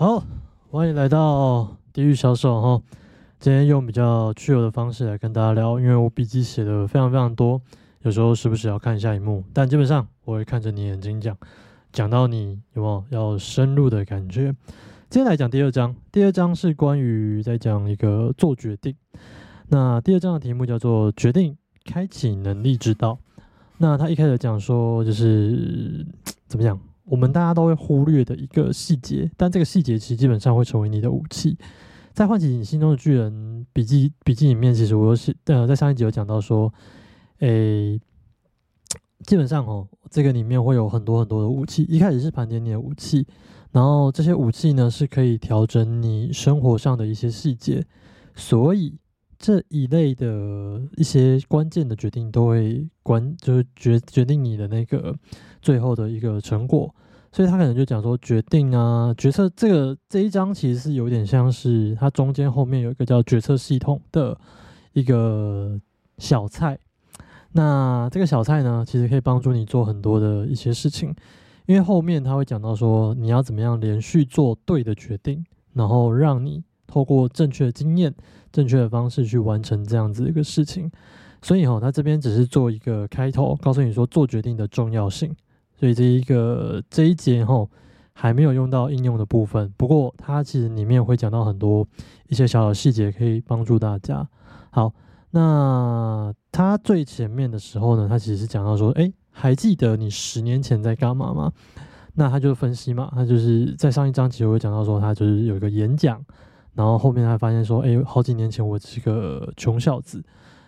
[0.00, 0.24] 好，
[0.70, 2.82] 欢迎来到地狱销售哈。
[3.38, 7.60] 今天用比较趣有的方式来跟大家聊，因为我笔记写的非常非常多，
[8.00, 11.36] 有时候时不时要看一下荧幕，但基本上我会看着你眼睛讲，
[11.92, 14.44] 讲到你有没有要深入的感觉。
[15.10, 18.96] 今天来讲第二章，第二章是关于在讲一个做决定。
[19.68, 21.54] 那第二章的题目叫做决定
[21.84, 23.18] 开启能力之道。
[23.76, 26.06] 那他一开始讲说，就是
[26.48, 26.80] 怎么讲？
[27.10, 31.58] 我们大家都会忽略的一个细节，但这个细节其实基本上会成为你的武器。
[32.12, 36.72] 在唤起你心中的巨人笔记笔记里面，其实我有写，呃，在上一集有讲到说，
[37.38, 38.00] 诶，
[39.24, 41.82] 基本上哦，这个里面会有很多很多的武器。
[41.88, 43.26] 一开始是盘点你的武器，
[43.72, 47.84] 然后这些武器呢是可以调整你生活上的一些细节，
[48.34, 48.96] 所以
[49.40, 55.16] 这一类的一些关键的决定都会关，就是决决定你的那个
[55.62, 56.94] 最后的一个成果。
[57.32, 64.36] 所以他可能就讲说决定啊决策这个这一章其实是有点像是它中间后面有一个叫决策系统的
[64.92, 65.80] 一个
[66.18, 66.76] 小菜，
[67.52, 71.14] 那这个小菜呢其实可以帮助你做很多的一些事情，
[71.66, 78.12] 因为后面他会讲到说你要怎么样连续做对的决定，然后让你透过正确的经验、
[78.50, 80.90] 正确的方式去完成这样子一个事情，
[81.40, 85.32] 所以哈他这边只是做一个开头，告诉你说做决定的重要性。
[85.78, 87.64] 所以这一个这一节哈
[88.12, 91.86] 还没有用到应用的部分，不过它其实里面会讲到很多
[92.26, 94.28] 一些小小细节，可以帮助大家。
[94.70, 94.92] 好，
[95.30, 101.52] 那它最前面的时候呢，它其实是讲到说，哎，还记得你十年前在干嘛吗？
[102.14, 106.22] 那他就分析嘛，他就是在上一章其实我讲到说，他就是有一个演讲，
[106.74, 110.22] 然后后面他发现说，哎，好几年前我是个穷小子。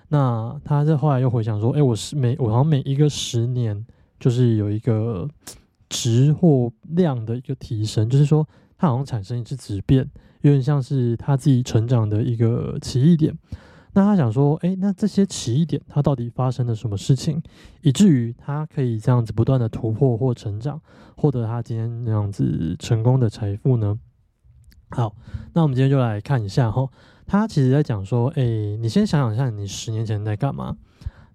[0.09, 3.85] 那他在后来又回想说，哎，我是每我好像每一个十年。
[4.21, 5.29] 就是有一个
[5.89, 10.09] 值或量的一个提升，就是说他好像产生一次质变，
[10.43, 13.37] 有点像是他自己成长的一个奇异点。
[13.95, 17.43] 那他想说，哎，那这些奇异点它到底发生了什么事情，
[17.81, 20.81] 以至于他可以这样子不断的突破或成长，
[21.17, 23.99] 获得他今天那样子成功的财富呢？
[24.95, 25.15] 好，
[25.55, 26.87] 那我们今天就来看一下哈，
[27.27, 30.77] 他其实在讲说，哎，你先想想一下，你十年前在干嘛？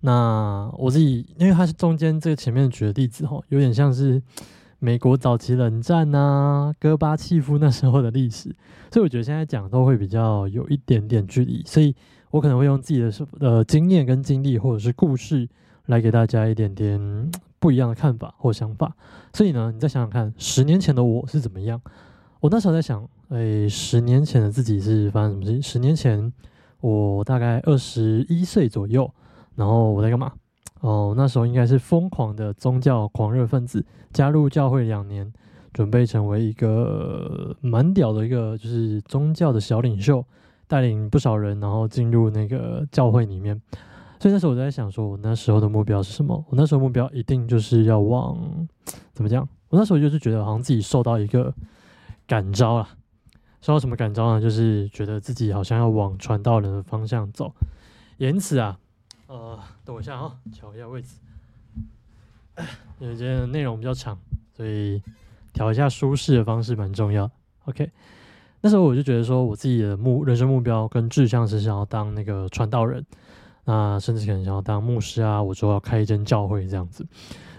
[0.01, 4.22] 那我自己，因为它是中间这个前面举的例子哈，有点像是
[4.78, 8.56] 美国早期冷战呐，戈巴契夫那时候的历史，
[8.91, 11.96] 所以我觉得现在讲都会比较有一点点距离，所以
[12.29, 15.50] 我可能会用自己的呃经验跟经历或者是故事
[15.88, 18.96] 来给大家一点点不一样的看法或想法。
[19.34, 21.81] 所以呢，你再想想看，十年前的我是怎么样？
[22.40, 25.61] 我那时候在想，哎，十年前的自己是发生什么事情？
[25.61, 26.31] 十年前
[26.81, 29.09] 我大概二十一岁左右。
[29.55, 30.31] 然后我在干嘛？
[30.81, 33.83] 哦，那时候应该是疯狂的宗教狂热分子，
[34.13, 35.33] 加入教会两年，
[35.73, 40.23] 准备成为一个蛮屌的一个就是宗教的小领袖，
[40.67, 43.59] 带领不少人，然后进入那个教会里面。
[44.19, 46.35] 所以那时候我在想，说我那时候的目标是什么？
[46.49, 48.67] 我那时候目标一定就是要往
[49.13, 49.41] 怎么讲？
[49.69, 51.51] 我那时候就是觉得好像自己受到一个
[52.27, 52.87] 感召了，
[53.67, 54.41] 受到什么感召呢？
[54.41, 57.53] 就是觉得自己好像要往传道人的方向走，
[58.16, 58.79] 因此啊。
[59.28, 61.17] 呃，等我一下啊，调一下位置。
[63.00, 64.17] 因为今天的内容比较长，
[64.55, 65.03] 所以
[65.51, 67.29] 调一下舒适的方式蛮重要。
[67.66, 67.91] OK，
[68.61, 73.05] 那时候我就觉得说，我自己的目人生目标跟志向是想要当那个传道人，
[73.67, 77.05] 那甚至可能想要当牧师啊，我说要开一间教会这样子。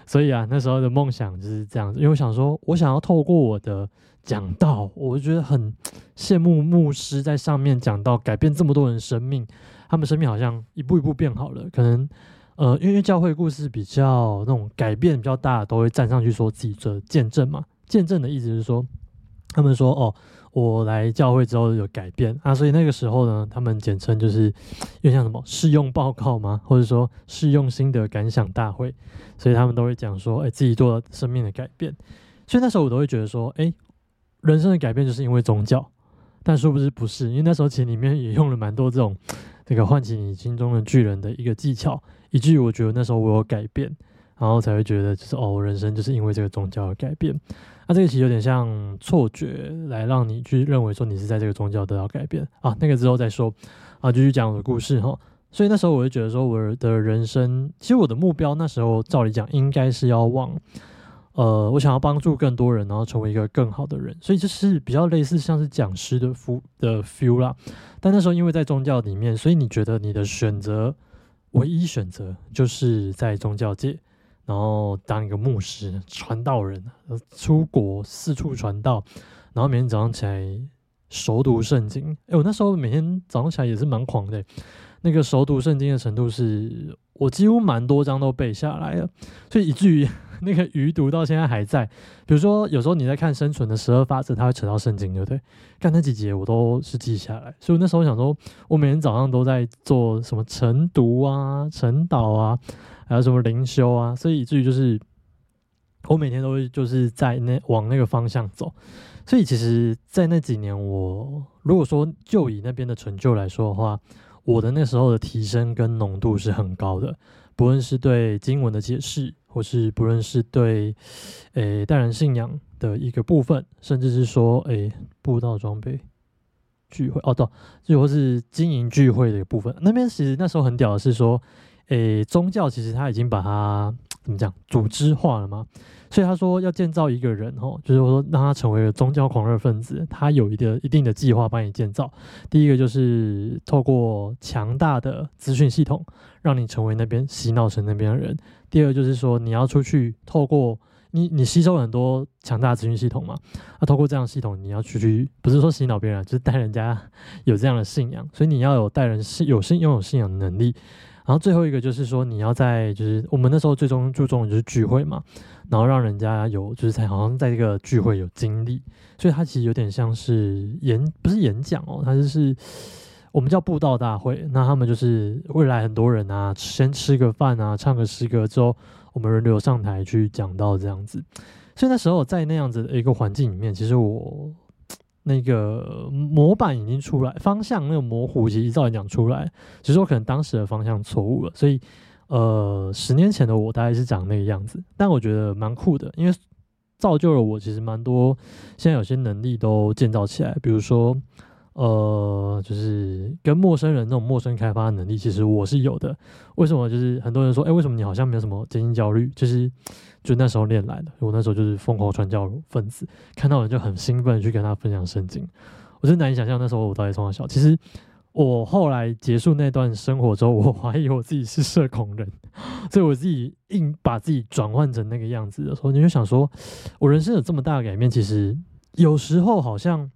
[0.07, 3.87] 所以啊，那时候的梦想就是这样子，因为我想说，我想要透过我的
[4.23, 5.71] 讲道，我就觉得很
[6.15, 9.45] 羡慕牧师在上面讲到，改变这么多人生命。
[9.87, 12.09] 他们生命好像一步一步变好了，可能，
[12.55, 17.63] 呃，因为教会故事比较那种改变比较大，都会站上去说自己的见证嘛。
[17.87, 18.85] 见证的意思是说，
[19.49, 20.13] 他们说哦，
[20.51, 24.53] 我来教会之后有改变啊，所以那个时候呢，他们简称就是，
[25.01, 26.61] 又像什么试用报告吗？
[26.63, 28.93] 或者说试用心得感想大会，
[29.37, 31.95] 所以他们都会讲说，哎，自己做了生命的改变。
[32.47, 33.73] 所以那时候我都会觉得说，哎，
[34.41, 35.89] 人生的改变就是因为宗教，
[36.43, 39.15] 但殊不知不是，因为那时候其实里面也用了蛮多这种。
[39.65, 42.01] 这个唤起你心中的巨人的一个技巧，
[42.31, 43.87] 以至于我觉得那时候我有改变，
[44.35, 47.39] 然后才会觉得就是哦，人生就是因为这个宗教而改变。
[47.89, 48.69] 那这个其实有点像
[48.99, 52.77] 错觉，来让你去认为说你是在这个宗教得到改变啊。
[52.79, 53.51] 那个之后再说
[53.99, 55.17] 啊，继续讲我的故事哈。
[55.49, 60.55] 所以那时候我就觉得说，我的人生其实我的目标那时候照理讲应该是要往。
[61.33, 67.55] 呃，我想要帮助更多人，然后成为一个更好的人，所以就是比较类似像是讲师的 f 的 feel 啦。
[68.01, 70.93] 但那时候因为在宗教里面，所以你觉得你的选择
[71.51, 73.97] 唯一选择就是在宗教界，
[74.49, 76.83] 然后当一个牧师、传道人，
[77.35, 79.03] 出国四处传道，
[79.53, 80.43] 然后每天早上起来
[81.07, 82.17] 熟读圣经。
[82.25, 84.43] 哎，我那时候每天早上起来也是蛮狂的，
[85.01, 89.07] 那个熟读圣经的程度是我几乎蛮多章都背下来了，
[89.51, 90.09] 所以以至于。
[90.41, 91.85] 那个余毒到现在还在，
[92.25, 95.41] 比如说有时候你在看生存的十二法则，它会扯到圣经，对不对？
[95.81, 98.33] 看那几节我都是记下来，所以我那时候想说，
[98.69, 102.57] 我每天早上都在做什么晨读啊、晨祷啊，
[103.09, 104.97] 还有什么灵修啊，所以以至于就是
[106.07, 108.73] 我每天都会就是在那往那个方向走。
[109.25, 113.99] 所以其实，在那几年，我如果说就以那边的成就来说的话，
[114.43, 117.17] 我的那时候的提升跟浓度是很高的，
[117.55, 119.33] 不论是对经文的解释。
[119.51, 120.95] 或是不论是对，
[121.53, 125.99] 诶，带人信仰的一个部分，甚至是说，诶，布道装备
[126.91, 127.47] 聚会，哦，对，
[127.83, 129.75] 就或是经营聚会的一个部分。
[129.81, 131.41] 那边其实那时候很屌的是说，
[131.89, 133.93] 诶，宗教其实他已经把它
[134.23, 135.65] 怎么讲组织化了嘛。
[136.11, 142.11] 所以他说要建造一个人，吼，就是说让他成为了宗教狂热分子，他有一个一定的计划帮你建造。
[142.49, 146.03] 第一个就是透过强大的资讯系统，
[146.41, 148.35] 让你成为那边洗脑成那边的人。
[148.71, 150.79] 第二就是说，你要出去透过
[151.11, 153.35] 你，你吸收很多强大资讯系统嘛。
[153.79, 156.99] 那透过这样系统，你要出去，不是说洗脑别人，就是带人家
[157.45, 158.27] 有这样的信仰。
[158.33, 160.73] 所以你要有带人信有信拥有信仰的能力。
[161.29, 165.21] 然后最后一个就是说，你要在就是我们那时候最终注重的就是聚会嘛，
[165.69, 168.81] 然后让人家有就是在好像在这个聚会有经历。
[169.19, 172.55] 所以它其实有点像是演，不是演讲哦，它就是。
[173.31, 178.75] 我们叫布道大会，那他们就是未来很多人啊，先吃个饭啊，唱个诗歌之后，
[179.13, 181.23] 我们轮流上台去讲到这样子。
[181.75, 184.51] 所以那时候在那样子的一个环境里面，其实我
[185.23, 189.51] 那个模板已经出来，方向那个模糊其实照理讲出来，
[189.81, 191.51] 只是我可能当时的方向错误了。
[191.53, 191.79] 所以
[192.27, 196.33] 呃，十年前的我大概是长那个样子，但我觉得蛮酷的，因为
[196.97, 198.37] 造就了我其实蛮多
[198.77, 201.15] 现在有些能力都建造起来，比如说。
[201.73, 206.13] 呃，就是跟陌生人那种陌生开发能力，其实我是有的。
[206.55, 206.89] 为什么？
[206.89, 209.31] 就是很多人说，哎，为什么你好像没有什么真心焦虑？
[209.33, 209.71] 就是
[210.23, 211.11] 就那时候练来的。
[211.19, 215.47] 我那时候就是疯狂传教分子，看到人就很兴奋去跟他分享圣经。
[216.01, 217.47] 我真难以想象那时候我到底从小。
[217.47, 217.77] 其实
[218.31, 222.31] 我后来结束那段生活之后，我怀疑我自己是社恐人，
[222.91, 226.49] 所以我自己硬把自己转换成那个样子的时候，你就想说，
[226.99, 228.57] 我人生有这么大的改变，其实
[228.93, 230.09] 有时候好像。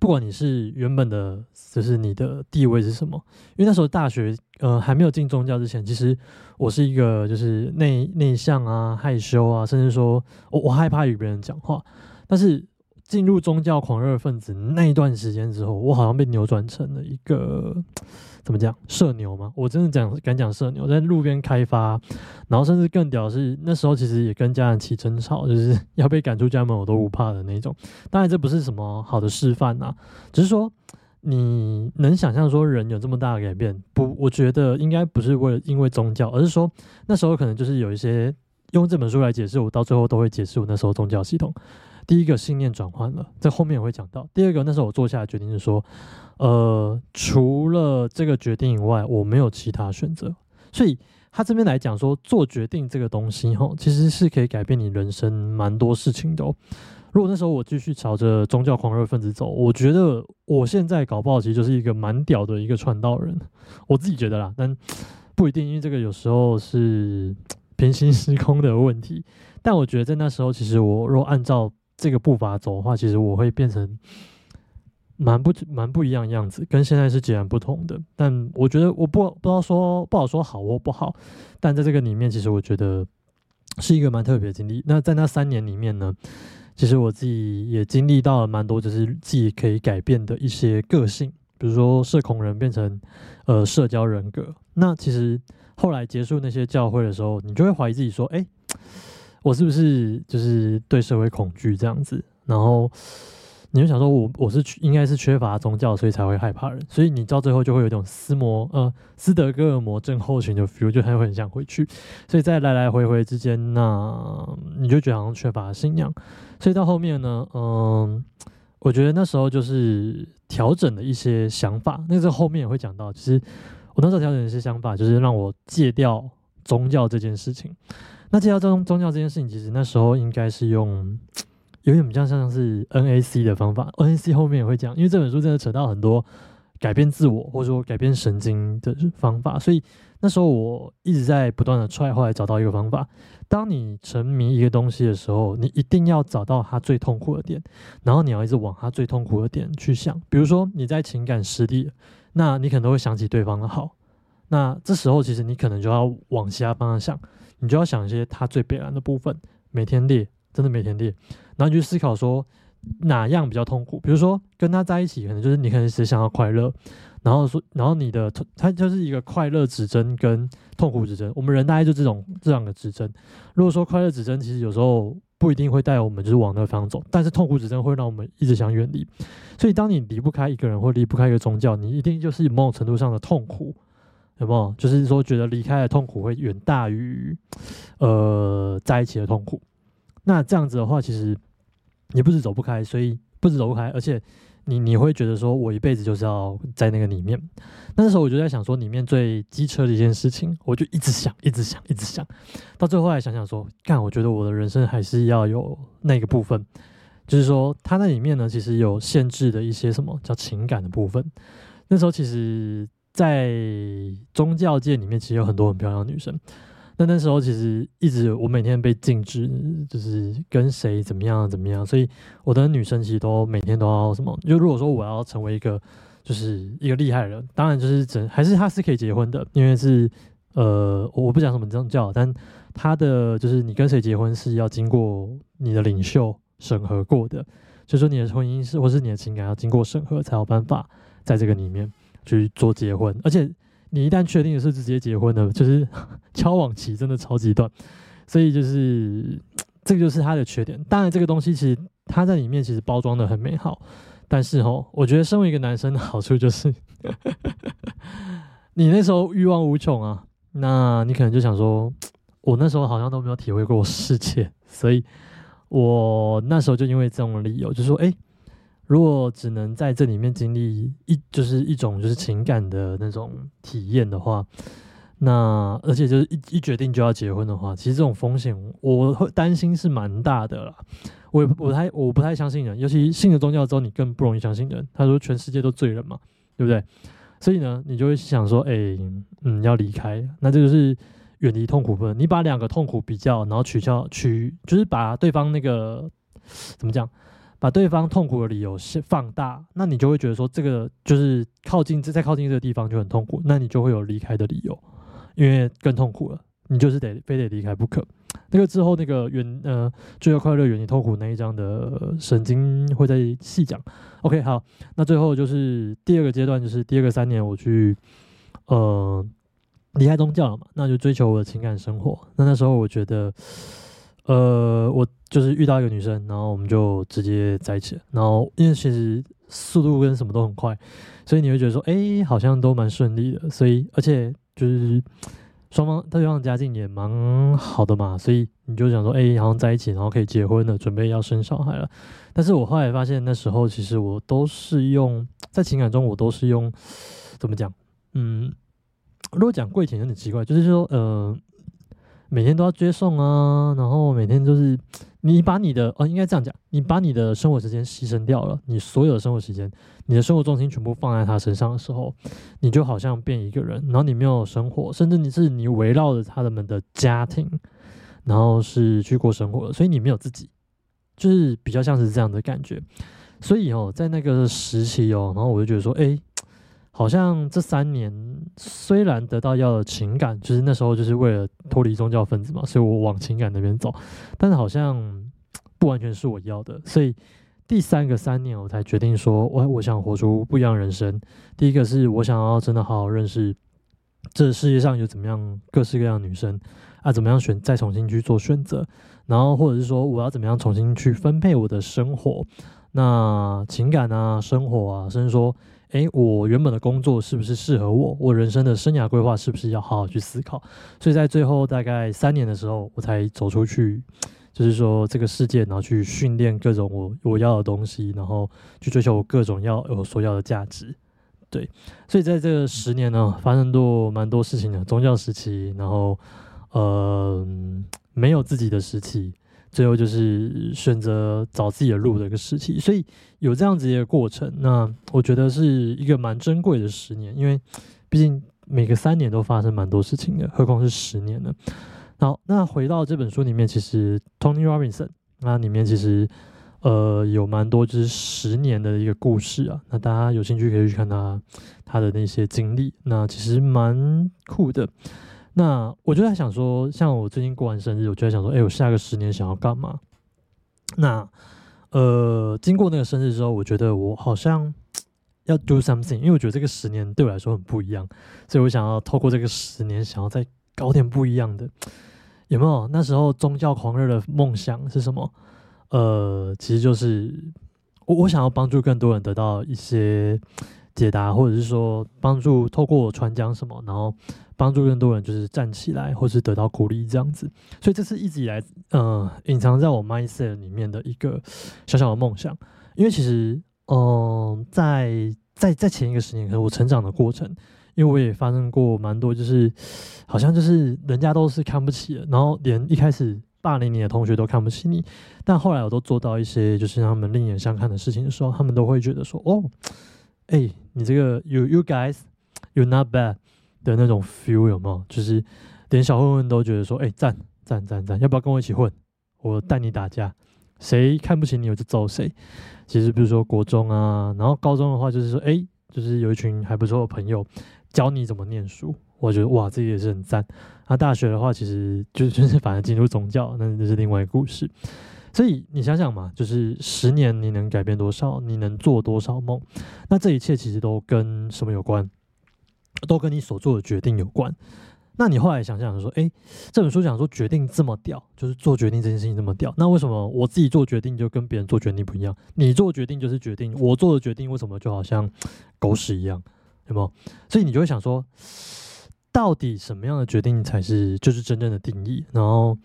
[0.00, 1.38] 不管你是原本的，
[1.72, 3.22] 就是你的地位是什么，
[3.56, 6.16] 因为那时候大学，呃，还没有进宗教之前，其实
[6.58, 11.84] 我是一个就是内内向啊、害羞啊，甚至说我我害怕与别人讲话，
[12.26, 12.64] 但是。
[13.10, 17.74] 进入宗教狂热分子那一段时间之后，我好像被扭转成了一个
[18.44, 19.52] 怎么讲社牛吗？
[19.56, 22.00] 我真的讲敢讲社牛，在路边开发，
[22.46, 27.74] 然后甚至更屌是那时候其实也跟家人起争吵，就是要被赶出家门我都不怕的那种。
[28.10, 29.92] 当然这不是什么好的示范呐，
[30.32, 30.70] 只是说
[31.22, 36.70] 你能想象说人有这么大的改变，不，我觉得应该不是为了因为宗教，而是说
[37.08, 38.32] 那时候可能就是有一些
[38.70, 41.52] 用这本书来解释，我到最后都会解释我那时候宗教系统。
[42.06, 44.28] 第一个信念转换了，在后面我会讲到。
[44.34, 45.84] 第二个，那时候我做下的决定是说，
[46.38, 50.34] 呃，除了这个决定以外，我没有其他选择。
[50.72, 50.98] 所以
[51.32, 56.44] 他这边来讲说，做决定这个东西，哈，其实是可以改变你人生蛮多事情的。
[57.12, 63.36] 如果那时候我继续朝着宗教狂热分子走，我觉得我现在搞不好其实就是一个蛮屌的一个传道人，
[63.88, 64.76] 我自己觉得啦，但
[65.34, 67.34] 不一定，因为这个有时候是
[67.76, 69.24] 平行时空的问题。
[69.62, 71.70] 但我觉得在那时候，其实我若按照
[72.00, 73.98] 这个步伐走的话，其实我会变成
[75.18, 78.00] 蛮不蛮不一样的样子，跟现在是截然不同的。
[78.16, 81.14] 但我觉得我不不知道说不好说好或不好，
[81.60, 83.06] 但在这个里面，其实我觉得
[83.80, 84.82] 是一个蛮特别的经历。
[84.86, 86.14] 那在那三年里面呢，
[86.74, 92.98] 其实我自己也经历到了蛮多，就是自己可以改变的一些个性，比如说社恐人变成
[93.44, 94.54] 呃社交人格。
[94.72, 95.38] 那其实
[95.76, 98.46] 后来结束那些教会的时候，你就会怀疑自己说，哎。
[99.42, 102.22] 我是不是就是对社会恐惧这样子？
[102.46, 102.90] 然后
[103.70, 106.82] 你就想说，我我是应该是缺乏宗教，所以才会害怕人。
[106.88, 111.86] 所以你到最后就会有一种斯摩呃斯德哥尔摩症候群的 feel，就很很想回去。
[112.26, 116.12] 所以在来来回回之间，那你就觉得好像缺乏信仰。
[116.58, 118.24] 所以到后面呢，嗯，
[118.80, 122.04] 我觉得那时候就是调整了一些想法。
[122.08, 123.40] 那个后面也会讲到，其实
[123.94, 126.28] 我那时候调整一些想法，就是让我戒掉
[126.70, 127.74] 宗教这件事情。
[128.30, 131.18] 那介绍宗宗教这件事情，其实那时候应该是用
[131.82, 133.90] 有点比较像是 NAC 的方法。
[133.96, 136.24] NAC 后面也会讲，因为这本书真的扯到很多
[136.78, 139.58] 改变自我，或者说改变神经的方法。
[139.58, 139.82] 所以
[140.20, 143.04] 那时候我一直在不断的踹，后来找到一个方法。
[143.48, 147.60] 当你沉迷一个东西的时候，你一定要找到它最痛苦的点，
[148.04, 150.16] 然后你要一直往它最痛苦的点去想。
[150.28, 151.90] 比如说你在情感失利，
[152.34, 153.96] 那你可能都会想起对方的好。
[154.50, 157.20] 那这时候其实你可能就要往其他方向想，
[157.60, 159.34] 你就要想一些他最必然的部分，
[159.70, 161.08] 每天列，真的每天列，
[161.56, 162.46] 然后你去思考说。
[163.00, 164.00] 哪样比较痛苦？
[164.00, 166.72] 比如说跟他在一起，可能就是你可能只想要快乐，
[167.22, 171.30] 然后说，然后你的他就是一个快乐指针跟痛苦指针。
[171.36, 173.12] 我们人大概就这种这两个指针。
[173.52, 179.06] 如果说快乐指针，其实有时候不一定会带我们就是往那个方向走，但是痛苦指针会让我们一直想远离。
[179.58, 183.76] 所以当你离不开一个人或离不开一个宗教，你一定就是某种程度上的痛苦，
[184.40, 184.74] 有没有？
[184.76, 187.36] 就是说觉得离开的痛苦会远大于
[187.98, 189.62] 呃在一起的痛苦。
[190.24, 191.36] 那这样子的话，其实。
[192.12, 194.20] 你不止走不开，所以不止走不开，而且
[194.64, 197.40] 你你会觉得说，我一辈子就是要在那个里面。
[197.94, 202.26] 那时候我就在想说，里面最机车的一件事情，我就一直想，一直想，一直想
[202.76, 206.66] 到最后来想想说，干，我觉得我的人生还是要有那个部分，
[207.28, 211.24] 就是说，它那里面呢，其实有限制的一些什么叫情感的部分。
[211.86, 213.50] 那时候其实，在
[214.32, 216.38] 宗教界里面，其实有很多很漂亮的女生。
[216.96, 219.50] 那那时候其实一直我每天被禁止，
[219.88, 222.06] 就是跟谁怎么样怎么样，所以
[222.44, 224.38] 我的女生其实都每天都要什么？
[224.42, 225.80] 就如果说我要成为一个
[226.22, 230.10] 就是一个厉害人，当然就是整还是他是可以结婚的，因为是
[230.52, 232.30] 呃我不讲什么宗教，但
[232.74, 235.26] 他的就是你跟谁结婚是要经过
[235.56, 237.42] 你的领袖审核过的，
[237.86, 240.86] 就说你的婚姻是或是你的情感要经过审核才有办法
[241.24, 241.90] 在这个里面
[242.24, 243.50] 去做结婚，而且。
[243.92, 245.84] 你一旦确定的是直接结婚的，就是
[246.32, 247.68] 交往期真的超级短，
[248.24, 249.36] 所以就是
[249.82, 250.80] 这个就是他的缺点。
[250.88, 253.82] 当然，这个东西其实他在里面其实包装的很美好，
[254.28, 256.72] 但是哦，我觉得身为一个男生的好处就是，
[258.74, 260.22] 你那时候欲望无穷啊，
[260.52, 261.92] 那你可能就想说，
[262.42, 265.04] 我那时候好像都没有体会过世界，所以
[265.68, 268.14] 我那时候就因为这种理由，就说，哎。
[268.90, 273.30] 如果只能在这里面经历一，就是一种就是情感的那种
[273.62, 274.44] 体验的话，
[275.18, 280.74] 那而且就是一一决定就要结婚的话，其实这种风险我会担心是蛮大的啦。
[281.30, 284.84] 我也不太我不太相信人，尤其信了宗教之后，你更不容易相信人。
[284.92, 286.18] 他说全世界都罪人嘛，
[286.56, 286.82] 对不对？
[287.38, 288.74] 所以呢，你就会想说，哎，
[289.42, 290.96] 嗯，要离开，那这就是
[291.38, 292.18] 远离痛苦分。
[292.18, 296.10] 你把两个痛苦比较，然后取消取，就是把对方那个
[296.76, 297.08] 怎么讲？
[297.60, 304.76] 把对方痛苦的理由是放大，那你就会觉得说这个就是靠近这，再靠近这个地方就很痛苦，那你就会有离开的理由，
[305.34, 308.02] 因为更痛苦了，你就是得非得离开不可。
[308.50, 313.78] 那个之后那个远呃最后快乐远离痛苦那一章的神经会再细讲。
[314.22, 314.64] OK，好，
[314.96, 317.94] 那最后就是第二个阶段，就是第二个三年我去
[318.66, 319.24] 呃
[319.94, 322.18] 离开宗教了嘛，那就追求我的情感生活。
[322.36, 323.30] 那那时候我觉得。
[324.26, 328.02] 呃，我就是遇到一个女生，然后我们就直接在一起了。
[328.10, 330.76] 然后因为其实速度跟什么都很快，
[331.24, 333.48] 所以你会觉得说，哎，好像都蛮顺利的。
[333.48, 335.00] 所以而且就是
[335.70, 341.88] 双方对方的家境也蛮好的嘛，所以你就想说，哎，好像在一起，然后可以结婚了，准备要生小孩了。
[342.32, 346.72] 但是我后来发现，那时候其实我都是用在情感中，我都是用
[347.38, 347.72] 怎么讲？
[348.14, 348.52] 嗯，
[349.30, 351.38] 如果讲跪舔有点奇怪，就是说，呃。
[352.32, 354.78] 每天都要接送啊，然后每天就是
[355.22, 359.70] 你把你的哦，应该这样讲，你把你的生活时间牺牲掉了，你所有的生活时间，
[360.06, 362.14] 你的生活重心全部放在他身上的时候，
[362.60, 367.50] 你就好像变一个人，然后你没有生活，甚至你是你围绕着他们的家庭，
[368.24, 370.48] 然后是去过生活，所以你没有自己，
[371.16, 372.82] 就是比较像是这样的感觉。
[373.40, 376.18] 所以哦，在那个时期哦，然后我就觉得说，哎。
[377.00, 378.12] 好像这三年
[378.58, 383.90] 虽然得到要的情感，就是那时候就是为了脱离宗教分子嘛，所以我往情感那边走，
[384.36, 385.24] 但是好像
[385.78, 387.16] 不完全是我要的，所以
[387.66, 391.18] 第三个三年我才决定说，我我想活出不一样人生。
[391.56, 393.56] 第一个是我想要真的好好认识
[394.34, 396.60] 这世界上有怎么样各式各样的女生
[397.00, 398.86] 啊，怎么样选再重新去做选择，
[399.24, 402.46] 然后或者是说我要怎么样重新去分配我的生活，
[402.92, 405.56] 那情感啊，生活啊，甚至说。
[405.92, 408.16] 诶，我原本的工作是不是适合我？
[408.20, 410.62] 我人生的生涯规划是不是要好好去思考？
[411.00, 414.00] 所以在最后大概三年的时候，我才走出去，
[414.52, 418.48] 就是说这个世界，然后去训练各种我我要的东西，然后
[418.80, 420.94] 去追求我各种要我所要的价值。
[421.48, 421.68] 对，
[422.06, 426.16] 所以在这十年呢，发生过蛮多事情的，宗教时期，然后
[426.70, 427.44] 呃
[428.14, 429.34] 没有自己的时期，
[429.70, 432.78] 最后就是选择找自己的路的一个时期。
[432.78, 433.04] 所以
[433.38, 437.60] 有这样子一个过程，那我觉得是一个蛮珍贵的十年，因为
[438.08, 441.52] 毕竟每个三年都发生蛮多事情的，何况是十年呢？
[442.18, 445.08] 好，那回到这本书里面，其实 Tony Robinson
[445.40, 446.28] 那里面其实。
[446.82, 451.38] 呃，有蛮多就是十年的一个故事啊，那大家有兴趣可以去看他
[451.84, 454.88] 他的那些经历，那其实蛮酷的。
[455.54, 459.98] 那我就在想说，像我最近过完生日，我就在想说，哎，我下个十年想要干嘛？
[460.96, 461.28] 那
[461.90, 464.72] 呃，经过那个生日之后，我觉得我好像
[465.44, 468.08] 要 do something，因为我觉得这个十年对我来说很不一样，
[468.46, 471.68] 所以我想要透过这个十年，想要再搞点不一样的。
[472.48, 475.32] 有没有那时候宗教狂热的梦想是什么？
[475.90, 477.52] 呃，其实就是
[478.06, 480.40] 我我想要帮助更多人得到一些
[481.00, 484.14] 解答，或者是说帮助透过我传讲什么，然后
[484.54, 487.50] 帮助更多人就是站起来，或是得到鼓励这样子。
[487.80, 491.40] 所以这是一直以来呃隐藏在我 mindset 里面的一个
[491.86, 492.54] 小小的梦想。
[492.96, 497.48] 因为其实嗯，在在在前一个十年，可能我成长的过程，
[497.94, 499.72] 因为我也发生过蛮多，就是
[500.26, 503.40] 好像就是人家都是看不起的，然后连一开始。
[503.62, 505.04] 霸凌你的同学都看不起你，
[505.44, 509.62] 但后来我都做到一些就是让他们另眼相看的事情的时候，他们都会觉得说：“哦，
[510.50, 512.18] 哎，你这个 you you guys
[512.74, 513.36] you not bad
[513.84, 515.04] 的那种 feel 有没有？
[515.08, 515.42] 就是
[515.90, 518.90] 连小混混都觉得说：哎，赞赞赞赞，要不要跟我一起混？
[519.42, 520.34] 我带你打架，
[520.80, 522.32] 谁看不起你我就揍谁。
[522.86, 527.46] 其实比如说国中啊，然后高中的话就是说：哎，就是有一群还不错的朋友
[527.92, 530.44] 教你怎么念书。”我觉得哇，这也是很赞。
[530.88, 534.68] 那大学的话，其实就 就是反正进入宗教，那那是另外一个故事。
[535.32, 539.60] 所以你想想嘛，就是十年你能改变多少，你能做多少梦？
[540.08, 542.10] 那这一切其实都跟什么有关？
[543.06, 544.54] 都跟你所做的决定有关。
[545.16, 546.30] 那你后来想想说，哎，
[546.72, 549.72] 这本书讲说决定这么屌，就是做决定这件事情这么屌。
[549.76, 552.34] 那为什么我自己做决定就跟别人做决定不一样？
[552.54, 555.30] 你做决定就是决定，我做的决定为什么就好像
[555.78, 556.42] 狗屎一样？
[556.88, 557.12] 有没有？
[557.48, 558.24] 所以你就会想说。
[559.32, 562.24] 到底什么样的决定才是就是真正的定义？
[562.32, 562.76] 然后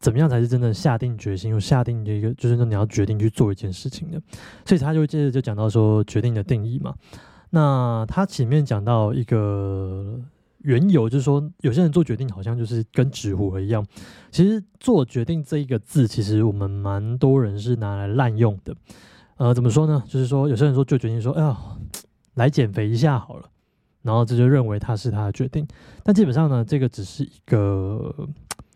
[0.00, 4.20] 怎么样才是真正下定决心又下定这个就是说你要决定去做一件事情的？
[4.64, 6.94] 所以他就接着就讲到说决定的定义嘛。
[7.50, 10.20] 那他前面讲到一个
[10.58, 13.84] 缘由，就是说有些人做决定好像就是跟纸糊一样。
[14.30, 18.76] 其实做决定这一个字，其实我们蛮多人是拿来滥用的。
[19.36, 20.02] 呃，怎么说呢？
[20.06, 21.56] 就是说有些人说做决定说，哎呀，
[22.34, 23.48] 来减肥一下好了。
[24.02, 25.66] 然后这就认为他是他的决定，
[26.02, 28.14] 但基本上呢，这个只是一个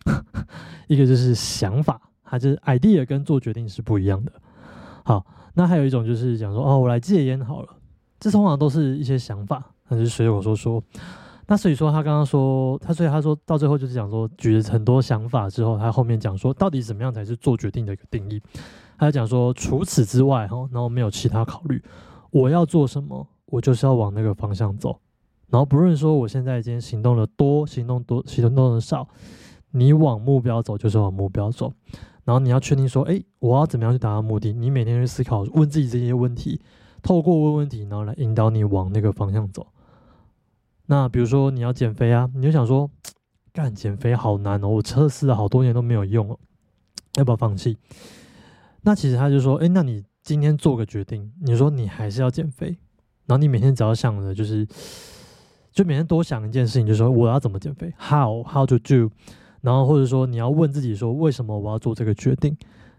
[0.88, 4.32] 一个就是想法，还是 idea 跟做决定是不一样的。
[5.04, 7.68] 好，那还有一种就是讲说，哦，我来戒烟好了，
[8.20, 10.82] 这通常都是一些想法，那是随口说说。
[11.48, 18.40] 那所以说他刚刚说，他所以他说到最后就是讲说，举了很多想法之后，他后面讲说，到底怎么样才是做决定的一个定义？
[18.96, 21.82] 他讲说，除此之外，哈，然后没有其他考虑，
[22.30, 24.98] 我要做什么，我就是要往那个方向走。
[25.50, 29.06] 然后不论说我现在今天行动的多，行动多，行动的少，
[29.72, 31.72] 你往目标走就是往目标走。
[32.24, 34.52] 然后你要确定说，哎，我要怎么样去达到目的？
[34.52, 36.60] 你每天去思考，问自己这些问题，
[37.02, 39.66] 透过问问题，然后来引导你往那个方向走。
[40.86, 42.88] 那比如说你要减肥啊，你就想说，
[43.52, 46.38] 干减肥好难哦，我测试了好多年都没有用哦，
[47.16, 47.76] 要不要放弃？
[48.82, 52.68] 那其实他就说，哎，那你今天做个决定，你说你还是要减肥，
[53.26, 54.66] 然后你每天只要想的就是。
[55.72, 59.10] 就每天多想一件事情，就说我要怎么减肥，how how to do，
[59.62, 62.54] 然后或者说你要问自己说，为什么我要做这个决定？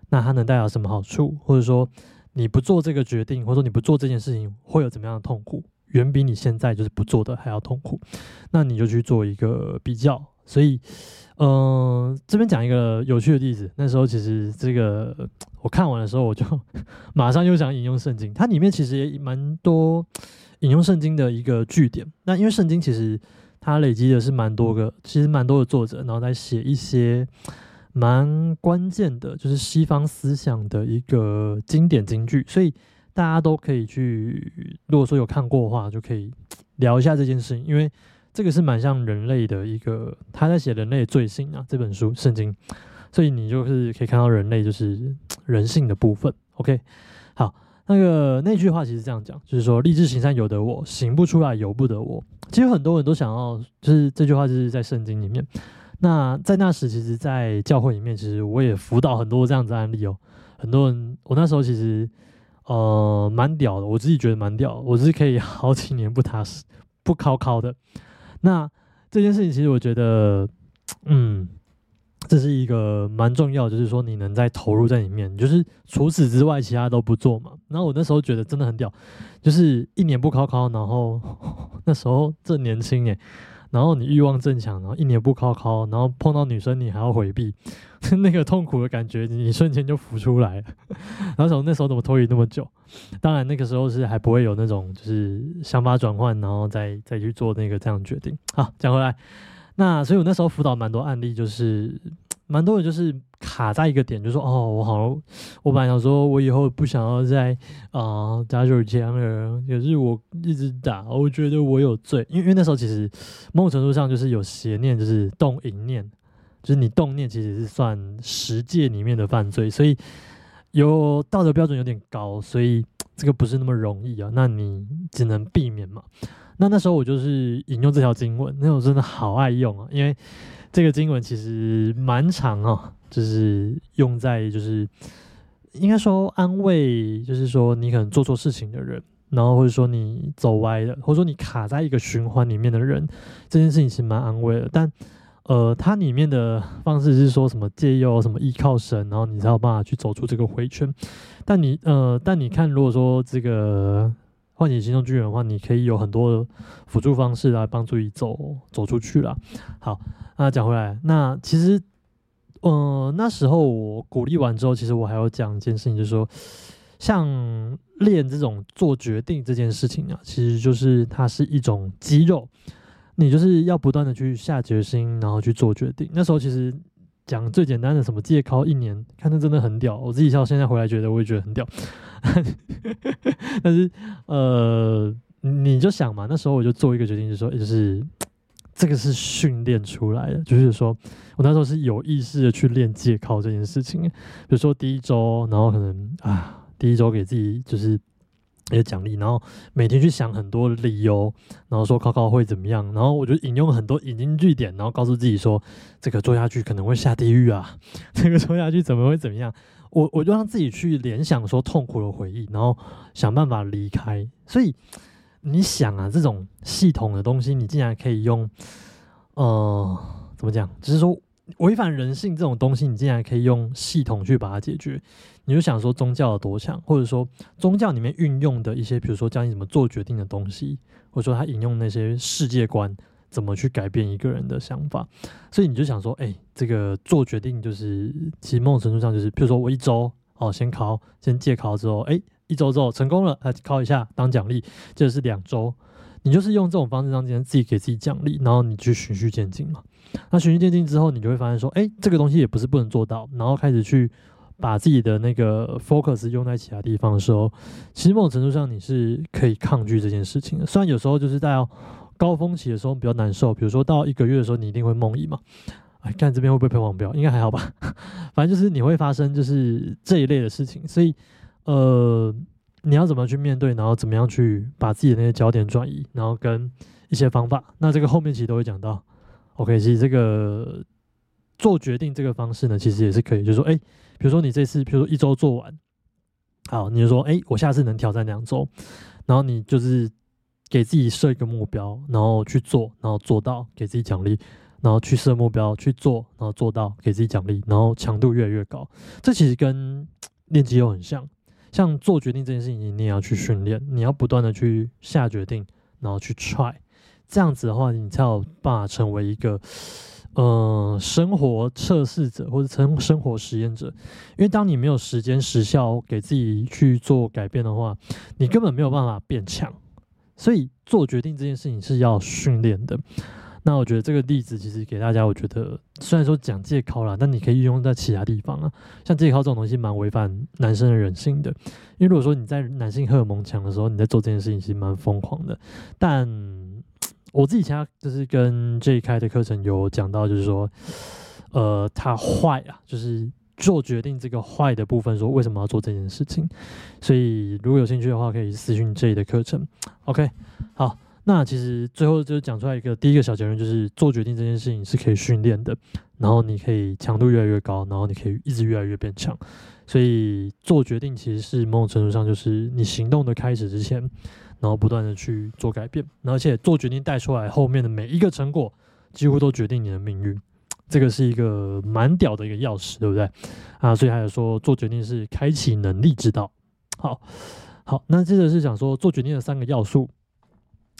[0.09, 1.37] 那它能带来什么好处？
[1.43, 1.87] 或者说
[2.33, 5.63] 你不做这个决定，或者说你不做这件事情会有怎么样的痛苦？
[5.89, 7.99] 远比你现在就是不做的还要痛苦。
[8.49, 10.19] 那你就去做一个比较。
[10.45, 10.79] 所以，
[11.37, 13.69] 嗯，这边讲一个有趣的例子。
[13.75, 15.29] 那时候其实这个
[15.61, 16.45] 我看完的时候，我就
[17.13, 20.05] 马上又想引用圣经，它里面其实也蛮多。
[20.59, 23.19] 引用圣经的一个据点，那因为圣经其实
[23.65, 27.25] 它累积的是蛮多个，其实蛮多的作者，然后在写一些
[27.93, 32.73] 蛮关键的，就是西方思想的一个经典金句，所以
[33.13, 36.29] 大家都可以去，如果说有看过的话，就可以
[36.75, 37.89] 聊一下这件事情，因为
[38.33, 42.53] 这个是蛮像人类的一个，他在写人类罪行啊这本书圣经，
[43.13, 46.33] 所以你就是可以看到人类就是人性的部分。
[46.55, 46.81] OK，
[47.33, 47.55] 好。
[47.85, 52.23] 那个那句话其实这样讲，就是说立志行善由得我，行不出来由不得我。
[52.53, 55.43] 其实很多人都想要，就是这句话就是在圣经里面。
[55.97, 60.15] 那在那时，其实，在教会里面，其实我也辅导很多这样子案例哦。
[60.59, 62.07] 很多人，我那时候其实
[62.65, 66.63] 呃蛮屌的，我自己觉得蛮屌，我是可以好几年不踏实、
[67.01, 67.73] 不考考的。
[68.41, 68.69] 那
[69.09, 70.47] 这件事情，其实我觉得，
[71.05, 71.47] 嗯，
[72.33, 77.51] 这是一个蛮重要，就是说你能在投入在里面，就是除此之外其他都不做嘛。
[77.67, 78.91] 然后我那时候觉得真的很屌，
[79.39, 81.21] 就是一年不考考，然后
[81.85, 83.15] 那时候正年轻诶，
[83.69, 87.53] 然后你欲望正强，然后一年不考考，然后碰到女生你还要回避，
[88.23, 90.63] 那个痛苦的感觉你瞬间就浮出来了。
[91.37, 92.67] 然后那时候怎么拖延那么久？
[93.21, 98.35] 当然那个时候是还不会有那种就是想法转换，然后再再去做那个这样决定。
[98.55, 99.15] 好，讲回来。
[99.75, 101.99] 那所以，我那时候辅导蛮多案例，就是
[102.53, 105.17] 蛮多人就是卡在一个点，就说哦，我好，
[105.63, 107.57] 我本来想说，我以后不想要再
[107.89, 113.09] 啊打手枪了，可是我一直打，我觉得我有罪，因为因为那时候其实
[113.53, 116.07] 某种程度上就是有邪念，就是动淫念，
[116.61, 119.97] 就是你动念其实是算十戒里面的犯罪，所以
[120.69, 122.85] 有道德标准有点高，所以
[123.15, 126.03] 这个不是那么容易啊，那你只能避免嘛。
[126.57, 130.15] 那那时候我就是引用这条经文，那我真的好爱用啊，因为
[130.73, 134.89] 这个经文其实蛮长啊，就是用在就是
[135.73, 143.07] 应该说安慰，就是说你可能做错事情的人，然后或者说你走歪了，或者说你卡在一个循环里面的人，
[143.47, 144.67] 这件事情其实蛮安慰的。
[144.71, 144.91] 但
[145.43, 150.91] 呃，它里面的方式是说什么借由什么依靠神，然后你才有办法去走出这个回圈。
[151.45, 154.11] 但你呃，但你看，如果说这个。
[154.55, 156.45] 唤醒心中巨人的话，你可以有很多
[156.85, 158.37] 辅助方式来帮助你走
[158.71, 159.35] 走出去了。
[159.79, 159.99] 好，
[160.43, 161.81] 那讲回来，那其实，
[162.63, 166.27] 嗯，那时候我鼓励完之后，其实我还要讲一件事情，就是说，
[166.99, 167.25] 像
[167.99, 172.47] 练这种做决定这件事情啊，其实就是它是一种肌肉，
[173.15, 176.09] 你就是要不断的去下决心，然后去做决定。
[176.13, 176.73] 那时候其实。
[177.25, 179.97] 讲最简单的什么借考一年，看那真的很屌。
[179.97, 181.65] 我自己到现在回来觉得，我也觉得很屌。
[183.63, 183.89] 但是
[184.25, 188.05] 呃，你就想嘛，那时候我就做一个决定，就说，就是
[188.73, 190.97] 这个是训练出来的，就是说
[191.35, 194.01] 我那时候是有意识的去练借考这件事情。
[194.03, 194.09] 比
[194.49, 197.99] 如说第一周，然后可能啊，第一周给自己就是。
[198.71, 199.39] 一些奖励，然后
[199.73, 201.31] 每天去想很多理由，
[201.67, 205.61] 然后说考考会怎么样，然后我就引用很多引经据典，然后告诉自己说
[205.99, 207.77] 这个做下去可能会下地狱啊，
[208.15, 209.53] 这个做下去怎么会怎么样？
[209.91, 212.75] 我我就让自己去联想说痛苦的回忆，然后
[213.13, 214.25] 想办法离开。
[214.47, 214.73] 所以
[215.43, 218.49] 你想啊，这种系统的东西，你竟然可以用，
[219.35, 219.97] 呃，
[220.35, 220.69] 怎么讲？
[220.81, 221.17] 只是说。
[221.57, 224.99] 违反人性这种东西，你竟然可以用系统去把它解决？
[225.43, 227.27] 你就想说宗教有多强，或者说
[227.57, 230.79] 宗教里面运用的一些，比如说教你怎么做决定的东西，
[231.11, 232.95] 或者说他引用那些世界观，
[233.29, 235.05] 怎么去改变一个人的想法？
[235.51, 242.19] 所以你就想说，哎，这个做决定就是其实某种程度上就是，比如说我一周哦，先考，先借考之后，哎，
[242.53, 244.63] 一周之后成功了，来考一下当奖励，
[244.95, 245.73] 这是两周。
[246.25, 249.81] 你就是用这种方式让自己给自己奖励，然后你去循序渐进嘛。
[250.29, 253.27] 那循序渐进之后，你就会发现说，哎，这个东西也不是不能做到。
[253.33, 254.09] 然后开始去
[254.57, 257.51] 把自己的那个 focus 用在其他地方的时候，
[257.93, 260.65] 其实某种程度上你是可以抗拒这件事情的。
[260.65, 261.55] 虽然有时候就是在
[262.15, 265.37] 高峰期的时候比较难受，比如说到一个月的时候，你一定会梦遗嘛。
[266.01, 267.13] 哎，看这边会不会喷黄标？
[267.13, 267.69] 应该还好吧。
[268.33, 271.13] 反正就是你会发生就是这一类的事情，所以
[271.65, 272.35] 呃。
[272.85, 276.69] 你要怎么去面对，然后怎么样去把自己的那些焦点转移，然后跟
[277.07, 279.01] 一些方法，那这个后面其实都会讲到。
[279.53, 280.83] OK，其实这个
[281.57, 283.73] 做决定这个方式呢，其实也是可以，就是说，哎，
[284.19, 285.79] 比如说你这次，比如说一周做完，
[286.67, 288.67] 好，你就说，哎，我下次能挑战两周，
[289.25, 290.11] 然后你就是
[290.67, 294.37] 给自己设一个目标，然后去做，然后做到，给自己奖励，
[294.81, 298.85] 然后去设目标去做，然后做到，给自己奖励，然后强度越来越高。
[299.21, 300.05] 这其实跟
[300.51, 301.25] 练肌肉很像。
[301.73, 305.65] 像做决定这件事情，你也要去训练，你要不断的去下决定，
[305.99, 306.73] 然后去 try，
[307.27, 309.59] 这样子的话，你才有办法成为一个，
[310.35, 313.87] 呃，生活测试者或者成生活实验者。
[314.37, 317.97] 因为当你没有时间时效给自己去做改变的话，
[318.37, 319.73] 你根本没有办法变强。
[320.35, 322.99] 所以做决定这件事情是要训练的。
[323.65, 328.69] 那我觉得这个例子其实给大家，我觉得虽然说讲借考啦，但你可以运用在其他地方啊。
[329.05, 331.49] 像借考这种东西，蛮违反男生的人性的。
[331.97, 335.57] 因为如果说你在男性荷尔蒙强的时候，你在做这件事情，其实蛮疯狂的。
[335.97, 336.27] 但
[337.31, 340.69] 我自己其他就是跟这一开的课程有讲到，就是说，
[341.51, 346.45] 呃，他坏啊，就是做决定这个坏的部分，说为什么要做这件事情。
[346.99, 349.65] 所以如果有兴趣的话，可以私讯这里的课程。
[350.03, 350.29] OK，
[350.73, 350.97] 好。
[351.25, 355.75] 那其实最后就讲出来一个第一个小结论，就是做决定这件事情是可以训练的，
[356.17, 359.37] 然后你可以强度越来越高，然后你可以一直越来越变强。
[359.87, 363.99] 所以做决定其实是某种程度上就是你行动的开始之前，
[364.59, 368.71] 然后不断的去做改变，而且做决定带出来后面的每一个成果，
[369.13, 370.39] 几乎都决定你的命运。
[370.89, 373.29] 这个是一个蛮屌的一个钥匙，对不对？
[373.79, 376.51] 啊，所以还有说做决定是开启能力之道。
[376.97, 377.19] 好，
[377.85, 380.09] 好，那接着是讲说做决定的三个要素，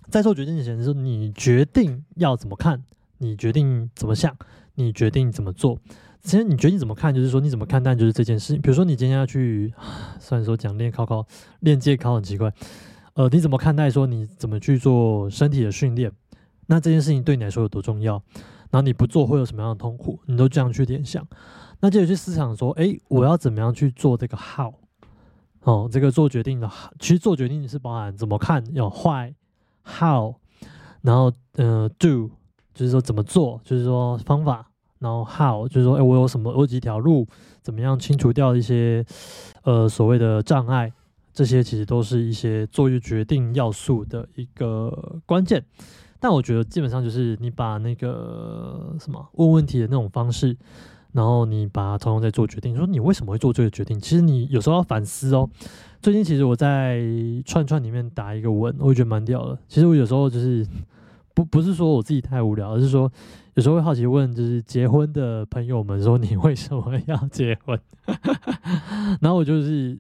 [0.09, 2.83] 在做决定之前是你决定要怎么看，
[3.17, 4.35] 你决定怎么想，
[4.75, 5.77] 你决定怎么做。
[6.21, 7.93] 其实你决定怎么看，就是说你怎么看待？
[7.93, 8.55] 就是这件事。
[8.57, 9.73] 比如说你今天要去，
[10.19, 11.25] 虽然说讲练考考
[11.59, 12.53] 练健考很奇怪，
[13.15, 13.89] 呃，你怎么看待？
[13.89, 16.11] 说你怎么去做身体的训练？
[16.67, 18.21] 那这件事情对你来说有多重要？
[18.71, 20.19] 然后你不做会有什么样的痛苦？
[20.25, 21.27] 你都这样去联想，
[21.81, 24.73] 那接着去思想说，哎，我要怎么样去做这个 how？
[25.63, 29.33] 哦，这个做决定的，其实做决定是包含怎么看，有 why、
[29.83, 30.35] how，
[31.01, 32.29] 然后呃 do，
[32.73, 34.67] 就是说怎么做，就是说方法。
[34.99, 37.27] 然后 how 就是说，哎，我有什么，我几条路，
[37.61, 39.05] 怎么样清除掉一些
[39.63, 40.93] 呃所谓的障碍？
[41.33, 45.61] 这些其实都是一些做一决定要素的一个关键。
[46.21, 50.55] 但我觉得基本上就是你把那个什么问问题的那种方式，
[51.13, 52.76] 然后你把它通在做决定。
[52.76, 53.97] 说你为什么会做这个决定？
[53.99, 55.49] 其实你有时候要反思哦。
[56.02, 57.02] 最近其实我在
[57.45, 59.58] 串串里面打一个文，我觉得蛮屌的。
[59.67, 60.67] 其实我有时候就是
[61.34, 63.10] 不不是说我自己太无聊，而是说。
[63.56, 67.80] 有时候会好奇问，就是结婚的朋友们说你为什么要结婚？
[69.21, 69.95] 然后我就是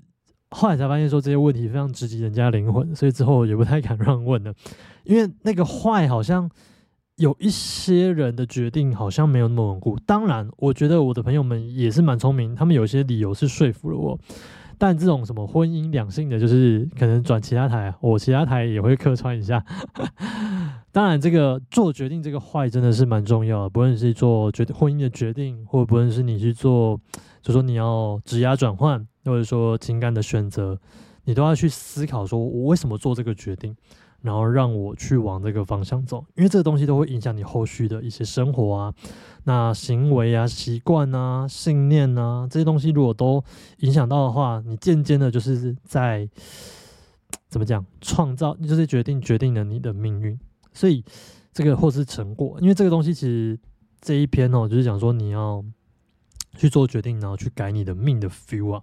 [0.49, 4.51] 后来才发现说这些问题非常直击人家灵魂，所以之后也不太敢乱问了。
[5.03, 6.49] 因为那个坏好像
[7.17, 9.97] 有一些人的决定好像没有那么稳固。
[10.05, 14.19] 当然，我觉得我的朋友们也是蛮聪明，他们有些理由是说服了我。
[14.79, 19.63] 但这种什么婚姻两性的，就是可能转其他台，我其他台也会客串一下。
[20.91, 26.99] 当然，这个做决定这个坏真的是蛮重要的，不论是做决定婚姻的决定，或不论是你去做，
[27.41, 30.77] 就说你要职压转换，或者说情感的选择，
[31.25, 33.75] 你都要去思考，说我为什么做这个决定。
[34.23, 38.93] 然后让我去往这个方向走，因为这个东西都会影响你后续的一些生活啊，
[39.43, 43.43] 那行为啊、习惯啊、信念啊这些东西，如果都
[43.79, 46.29] 影响到的话，你渐渐的就是在
[47.49, 50.39] 怎么讲，创造就是决定决定了你的命运。
[50.71, 51.03] 所以
[51.51, 53.59] 这个或是成果，因为这个东西其实
[53.99, 55.61] 这一篇哦，就是讲说你要
[56.55, 58.81] 去做决定，然后去改你的命的 feel 啊。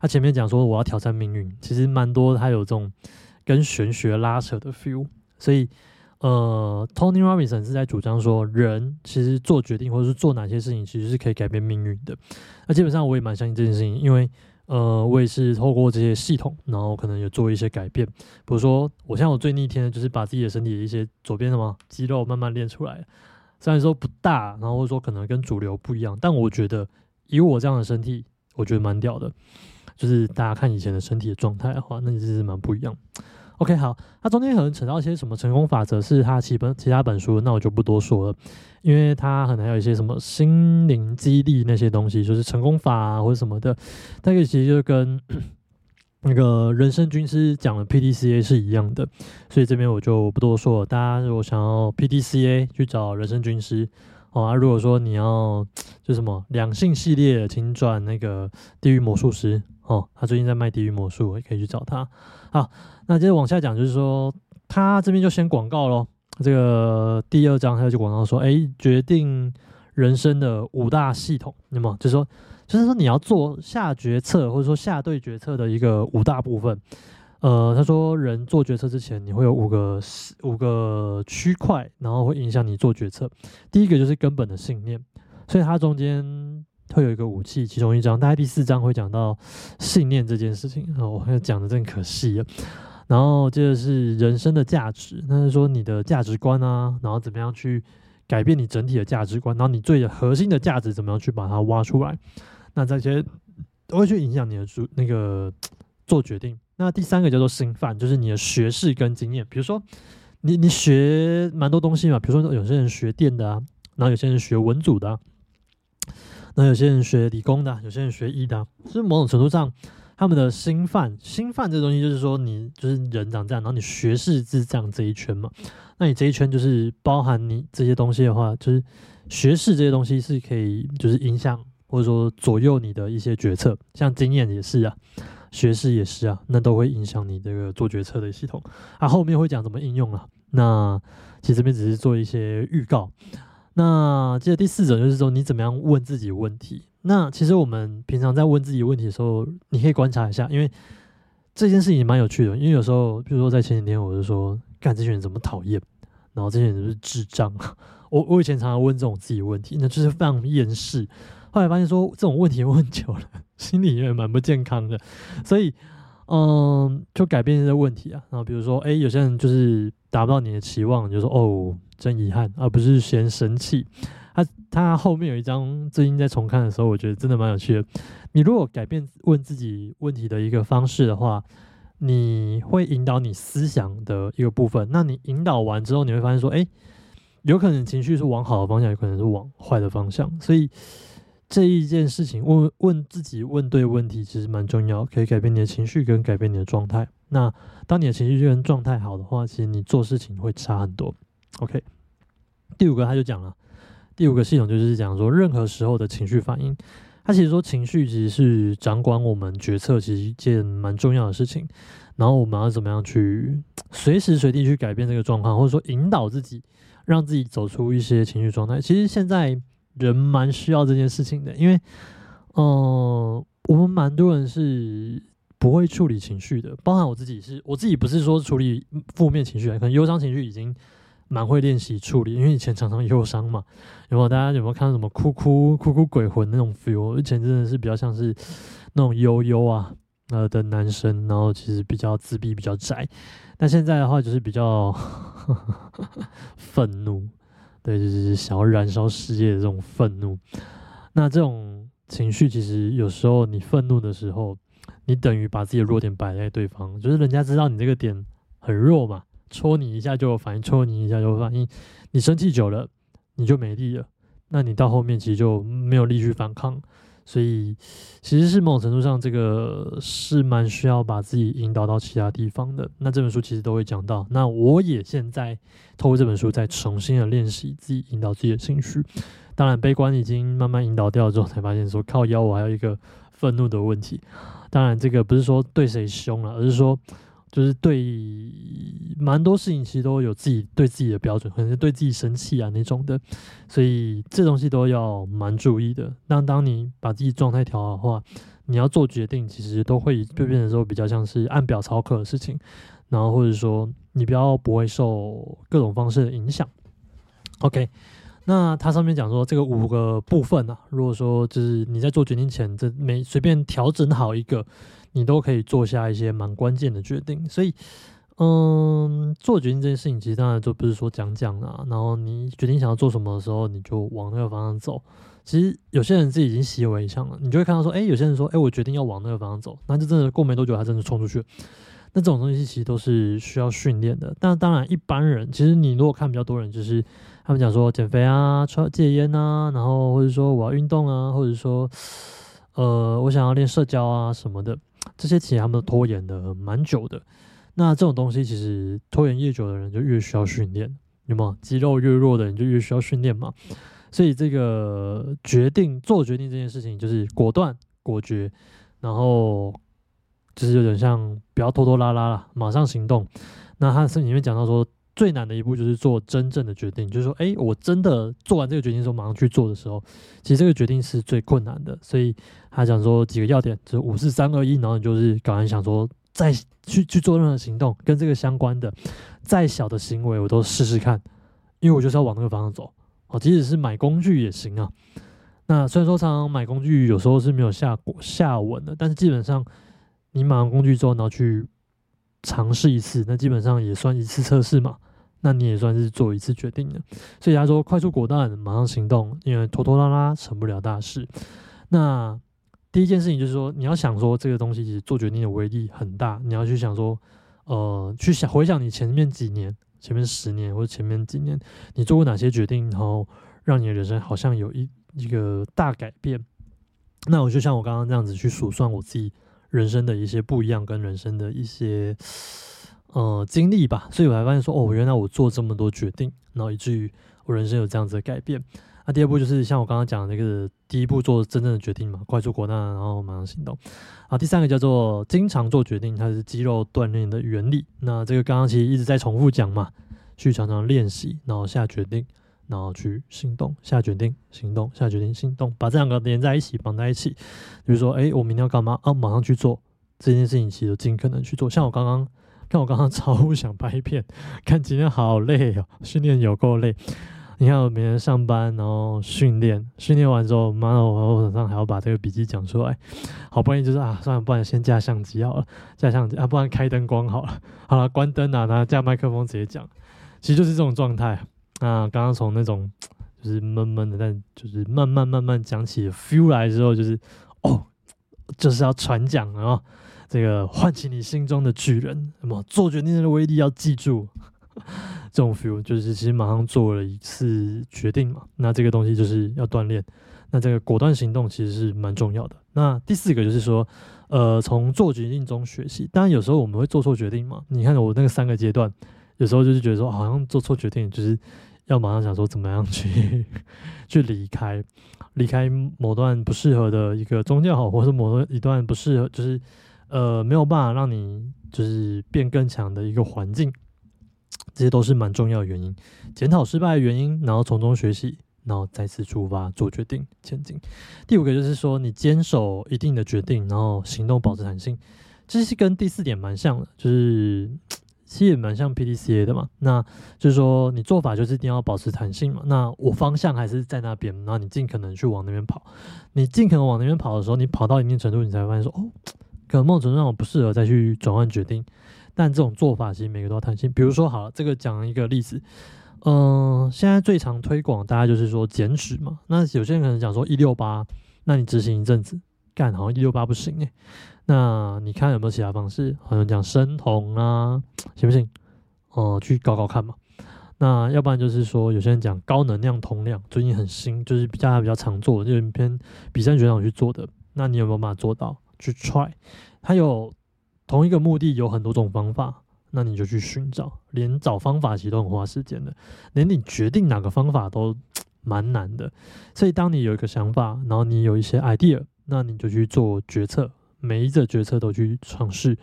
[0.00, 2.90] 他前面讲说我要挑战命运，其实蛮多，他有这种。
[3.50, 5.04] 跟玄学拉扯的 feel，
[5.36, 5.68] 所以
[6.20, 12.16] 呃，Tony Robinson 是在主张说，人其实做决定或者是做哪些事情，其实是可以改变命运的。
[12.68, 14.30] 那基本上我也蛮相信这件事情，因为
[14.66, 18.06] 呃，我也是透过这些系统，然后可能有做一些改变。
[18.06, 23.04] 比如说，我现在我最逆天的就是把自己的身体的一些左边什么肌肉慢慢练出来，
[23.58, 26.88] 虽然说不大，然后或者说可能跟主流不一样，但我觉得
[27.26, 29.32] 以我这样的身体，我觉得蛮屌的。
[29.96, 32.96] 就是大家看以前的身体的状态的话，那其实是蛮不一样。
[33.60, 38.34] OK，好，那中间可能扯到一些什么成功法则，是他其本其他本书，那我就不多说了，
[38.80, 43.76] 因为他可能还有一些什么心灵激励那些东西，就是成功法啊或者什么的，
[44.24, 45.20] 那个其实就跟
[46.24, 49.06] 那个人生军师讲的 PDCA 是一样的，
[49.50, 50.86] 所以这边我就不多说了。
[50.86, 53.86] 大家如果想要 PDCA，去找人生军师
[54.32, 54.46] 哦。
[54.46, 55.66] 啊，如果说你要
[56.02, 62.08] 就什么两性系列，请转那个地狱魔术师哦，他最近在卖地狱魔术，也可以去找他。
[62.52, 62.70] 好。
[63.06, 64.32] 那接着往下讲，就是说
[64.68, 66.06] 他这边就先广告咯。
[66.38, 69.52] 这个第二章他就广告说，哎，决定
[69.94, 72.24] 人生的五大系统，那么就是说，
[72.68, 76.80] 就是说你要做下决策或者说下对决策的一个五大部分。
[77.40, 79.98] 呃，他说人做决策之前，你会有五个
[80.44, 83.28] 五个区块，然后会影响你做决策。
[83.72, 85.04] 第一个就是根本的信念，
[85.48, 89.36] 所以它中间会有一个武器，其中一章，大概第四章会讲到
[89.78, 90.86] 信念这件事情。
[90.98, 92.44] 哦，讲的真可惜了。
[93.06, 97.82] 然后接着是人生的价值，那是说你的价值观啊，然后怎么样去
[98.28, 102.16] 改变你整体的价值观，然后你最核心的价值怎么样去把它挖出来，
[102.74, 103.24] 那这些
[103.88, 105.52] 都会去影响你的主那个
[106.06, 106.56] 做决定。
[106.76, 109.44] 那第三个叫做心范，就是你的学识跟经验。
[109.50, 109.82] 比如说
[110.42, 113.60] 你你学蛮多东西嘛，比如说有些人学电的啊，
[113.96, 115.18] 然后有些人学文组的，
[116.54, 119.72] 那有些人学理工的，有些人学医的，是某种程度上。
[120.16, 125.50] 他们的心范，心范这东西就是说，你就是人长这样，然后你学识是这样这一圈嘛，
[125.96, 128.84] 那你这一圈就是包含你这些东西的话，就是
[129.30, 134.94] 学识这些东西是可以就是影响或者说左右你的一些决策，像经验也是啊，
[135.52, 138.62] 学识也是啊，那都会影响你这个做决策的系统
[138.98, 139.08] 啊。
[139.08, 141.00] 后面会讲怎么应用啊，那
[141.40, 143.10] 其实这边只是做一些预告。
[143.74, 146.84] 那接着第四种就是说，你怎么样问自己问题？
[147.02, 150.70] 那其实我们平常在问自己问题的时候，你可以观察一下，因为
[151.54, 152.56] 这件事情蛮有趣的。
[152.56, 155.80] 因为有时候，比如说在前几天，我就说，干这群人怎么讨厌，
[156.34, 157.52] 然后这些人就是智障？
[158.10, 161.08] 我我以前常常问这种自己问题，那就是非常厌世。
[161.52, 163.20] 后来发现说这种问题问久了，
[163.56, 164.98] 心里也蛮不健康的，
[165.44, 165.72] 所以
[166.26, 168.22] 嗯，就改变这些问题啊。
[168.30, 173.86] 然后比如说，哎，有些人就是达不到你的期望，你就说哦，真遗憾，而不是先生气。
[174.34, 177.84] 他他后面有一张，最近在重看的时候，我觉得真的蛮有趣的。
[178.32, 181.42] 你如果改变问自己问题的一个方式的话，
[181.98, 184.88] 你会引导你思想的一个部分。
[184.90, 186.66] 那你引导完之后，你会发现说，哎，
[187.42, 190.68] 有可能情绪是往好的方向，有可能是往坏的方向，所以。
[191.50, 197.08] 这一件事情，问问自己问对问题，其实蛮重要，可以改变你的情绪跟改变你的状态。
[197.30, 197.52] 那
[197.88, 201.12] 当你的情绪跟状态好的话，其实你做事情会差很多。
[201.58, 201.82] OK，
[202.78, 203.52] 第五个他就讲了，
[204.14, 206.76] 第五个系统就是讲说，任何时候的情绪反应，
[207.24, 211.66] 他其实说情绪其实是掌管我们决策，其实一件蛮重要的事情。
[212.14, 213.60] 然后我们要怎么样去
[213.90, 216.62] 随时随地去改变这个状况，或者说引导自己，
[217.06, 218.80] 让自己走出一些情绪状态。
[218.80, 219.60] 其实现在。
[219.94, 221.80] 人蛮需要这件事情的，因为，
[222.54, 225.22] 嗯，我们蛮多人是
[225.58, 230.74] 不会处理情绪的，包含我自己是，我自己不是说处理负面情绪，可能忧伤情绪已经
[231.28, 233.62] 蛮会练习处理，因为以前常常忧伤嘛。
[234.08, 237.18] 有没有大家有没有看到什么哭哭哭哭鬼魂那种 feel？
[237.18, 238.34] 以前真的是比较像是
[238.94, 239.92] 那种悠悠啊
[240.30, 243.08] 呃的男生，然后其实比较自闭，比较宅。
[243.56, 244.92] 但现在的话就是比较
[246.56, 247.28] 愤怒。
[247.82, 250.38] 对，就是想要燃烧世界的这种愤怒。
[251.12, 254.56] 那这种情绪，其实有时候你愤怒的时候，
[255.06, 258.24] 你等于把自己的弱点摆在对方，就是人家知道你这个点
[258.58, 261.66] 很弱嘛，戳你一下就有反应，戳你一下就反应。
[262.12, 262.88] 你生气久了，
[263.36, 264.06] 你就没力了，
[264.48, 266.80] 那你到后面其实就没有力去反抗。
[267.30, 267.76] 所以
[268.20, 272.90] 其实是某种程度上，这个是蛮需要把自己引导到其他地方的。
[272.98, 274.26] 那这本书其实都会讲到。
[274.30, 275.56] 那我也现在
[275.96, 279.00] 透过这本书，在重新的练习自己引导自己的情绪。
[279.54, 282.98] 当然，悲观已经慢慢引导掉之后，才发现说靠腰，我还有一个
[283.30, 284.20] 愤怒的问题。
[284.68, 286.98] 当然，这个不是说对谁凶了，而是说。
[287.50, 288.52] 就是对
[289.18, 293.18] 蛮多事情，其实都有自己对自己的标准，可能是对自己生气啊那种的，
[293.68, 296.14] 所以这东西都要蛮注意的。
[296.28, 298.22] 那当你把自己状态调好的话，
[298.66, 302.56] 你要做决定，其实都会就变成说比较像是按表操课的事情，
[303.08, 306.68] 然后或者说你比较不会受各种方式的影响。
[307.58, 307.88] OK，
[308.44, 314.64] 那它上面讲说这个五个部分啊，如果说就是你在做决定前，这每随便调整好一个。
[315.12, 317.74] 你都可以做下一些蛮关键的决定，所以，
[318.38, 321.84] 嗯，做决定这件事情，其实当然就不是说讲讲啊。
[321.88, 325.02] 然后你决定想要做什么的时候，你就往那个方向走。
[325.44, 331.44] 其实有些人自己已经习以为常了，你就会看到说，哎，有些人说，哎，我决定要往那个方向走，那就真的过没多久，他真的冲出去。
[332.12, 334.34] 那这种东西其实都是需要训练的。
[334.38, 337.04] 但当然，一般人其实你如果看比较多人，就是
[337.44, 341.88] 他们讲说减肥啊、戒烟啊，然后或者说我要运动啊，或者说，
[342.74, 344.76] 呃，我想要练社交啊什么的。
[345.20, 347.20] 这些其实他们都拖延的蛮久的，
[347.74, 351.58] 那这种东西其实拖延越久的人就越需要训练，有吗？
[351.60, 353.52] 肌肉越弱的人就越需要训练嘛。
[354.10, 358.50] 所以这个决定做决定这件事情就是果断果决，
[359.00, 359.74] 然后
[360.54, 363.26] 就是有点像不要拖拖拉拉了，马上行动。
[363.76, 364.86] 那他是里面讲到说。
[365.16, 370.02] 最难的一步就是做真正的决定，就是说，哎，我真的做完这个决定之后，马上去做的时候，
[370.42, 371.98] 其实这个决定是最困难的。
[372.00, 372.34] 所以
[372.70, 376.52] 他讲说几个要点，就是五四三二一，然后你就是搞完想说，再
[376.86, 378.92] 去去做任何行动跟这个相关的，
[379.42, 381.20] 再小的行为我都试试看，
[381.80, 382.92] 因为我就是要往那个方向走。
[383.28, 384.90] 哦，即使是买工具也行啊。
[385.66, 389.64] 那虽然说常常买工具有时候是没有下下文的，但是基本上
[390.32, 391.64] 你买完工具之后，然后去
[392.42, 394.96] 尝试一次，那基本上也算一次测试嘛。
[395.42, 397.00] 那你也算是做一次决定了，
[397.40, 401.26] 所以他说快速果断，马上行动，因为拖拖拉拉成不了大事。
[401.88, 402.38] 那
[402.92, 407.18] 第一件事情就是说，你要想说这个东西其实做决定的威力很大，你要去想说，
[407.64, 411.58] 呃，去想回想你前面几年、前面十年或者前面几年，
[411.94, 413.26] 你做过哪些决定，然后
[413.64, 416.44] 让你的人生好像有一一个大改变。
[417.28, 419.32] 那我就像我刚刚这样子去数算我自己
[419.70, 422.16] 人生的一些不一样，跟人生的一些。
[423.12, 427.12] 呃，经历吧，所以我才发现说，哦，原来我做这么多决定，然后以至于
[427.44, 428.62] 我人生有这样子的改变。
[429.04, 433.76] 那第二步就是像我刚刚讲的那个，第一步做真正的决定嘛，快速果断，然后马上行动。
[434.28, 437.84] 啊，第三个叫做经常做决定，它是肌肉锻炼的原理。
[437.98, 439.90] 那这个刚刚其实一直在重复讲嘛，
[440.36, 442.24] 去常常练习，然后下决定，
[442.70, 447.30] 然后去行动，下决定，行动，下决定，行动，把这两个连在一起，绑在一起。
[447.84, 448.98] 比如说，哎，我明天要干嘛？
[449.02, 449.82] 啊，马上去做
[450.18, 451.68] 这件事情，其实尽可能去做。
[451.68, 452.26] 像我刚刚。
[452.70, 454.24] 看我刚刚超想拍片，
[454.64, 456.94] 看今天好累哦，训练有够累。
[457.58, 462.96] 你看我每天上班，然后训练，训练完之后，妈的，我晚上还要把这个笔记讲出来，
[463.50, 465.66] 好不容易就是啊，算了，不然先架相机好了，
[465.96, 469.84] 架相机啊，不然开灯光好了，好了，关灯啊，然后架麦克风直接讲，
[470.40, 471.40] 其实就是这种状态。
[471.80, 472.88] 那刚刚从那种
[473.42, 477.18] 就是闷闷的，但就是慢慢慢慢讲起 feel 来之后，就是
[477.62, 477.86] 哦，
[478.56, 479.82] 就是要传讲啊，
[480.28, 484.28] 这个唤起你心中的巨人，什么做决定的威力要记住。
[485.32, 490.02] 这种 feel 就是其实马上做了一次决定嘛，那这个东西就是要锻炼，
[490.50, 492.56] 那这个果断行动其实是蛮重要的。
[492.72, 493.86] 那第四个就是说，
[494.28, 496.08] 呃，从做决定中学习。
[496.12, 498.92] 当然有时候我们会做错决定嘛，你看我那个三个阶段，
[499.36, 501.38] 有时候就是觉得说好像做错决定，就是
[501.90, 503.44] 要马上想说怎么样去
[504.08, 504.82] 去离开，
[505.34, 505.68] 离开
[505.98, 509.60] 某段不适合的一个宗教好，或者某一段不适合，就是
[510.08, 513.72] 呃没有办法让你就是变更强的一个环境。
[514.72, 515.94] 这些都是蛮重要的原因，
[516.34, 520.78] 检讨失败的原因，然后从中学习，然后再次出发做决定前进。
[521.26, 524.96] 第五个就是说，你坚守一定的决定，然后行动保持弹性，
[525.48, 527.70] 这是跟第四点蛮像的，就是
[528.30, 529.68] 其实也蛮像 P D C A 的嘛。
[529.80, 530.00] 那
[530.38, 532.62] 就是说，你做法就是一定要保持弹性嘛。
[532.64, 535.82] 那我方向还是在那边，然后你尽可能去往那边跑。
[536.34, 539.10] 你尽可能往那边跑的时候，你跑到一定程度，你才发现说，哦，
[539.66, 541.84] 可能某种程度上我不适合再去转换决定。
[542.32, 543.92] 但这种做法其实每个都要弹性。
[543.92, 545.60] 比如说，好了，这个讲一个例子，
[546.24, 549.40] 嗯，现在最常推广大家就是说减脂嘛。
[549.48, 551.04] 那有些人可能讲说一六八，
[551.42, 552.40] 那你执行一阵子，
[552.76, 553.90] 干好像一六八不行诶。
[554.50, 556.16] 那你看有没有其他方式？
[556.24, 557.80] 好像讲生酮啊，
[558.18, 558.50] 行不行？
[559.10, 560.16] 哦，去搞搞看嘛。
[560.78, 565.96] 那要不然就是说，有些人讲高能量通量，最近很新，就是比较比较常做的，就是偏
[566.32, 567.28] 比赛学长去做的。
[567.52, 568.56] 那你有没有办法做到？
[568.80, 569.30] 去 try，
[569.80, 570.34] 他有。
[570.88, 573.92] 同一个目的有很多种方法，那你就去寻找。
[574.10, 575.94] 连找方法其实都很花时间的，
[576.32, 577.94] 连你决定哪个方法都
[578.42, 579.12] 蛮难的。
[579.54, 583.70] 所以当你有一个想法，然后你有一些 idea，那你就去做决策。
[584.00, 585.76] 每一个决策都去尝试，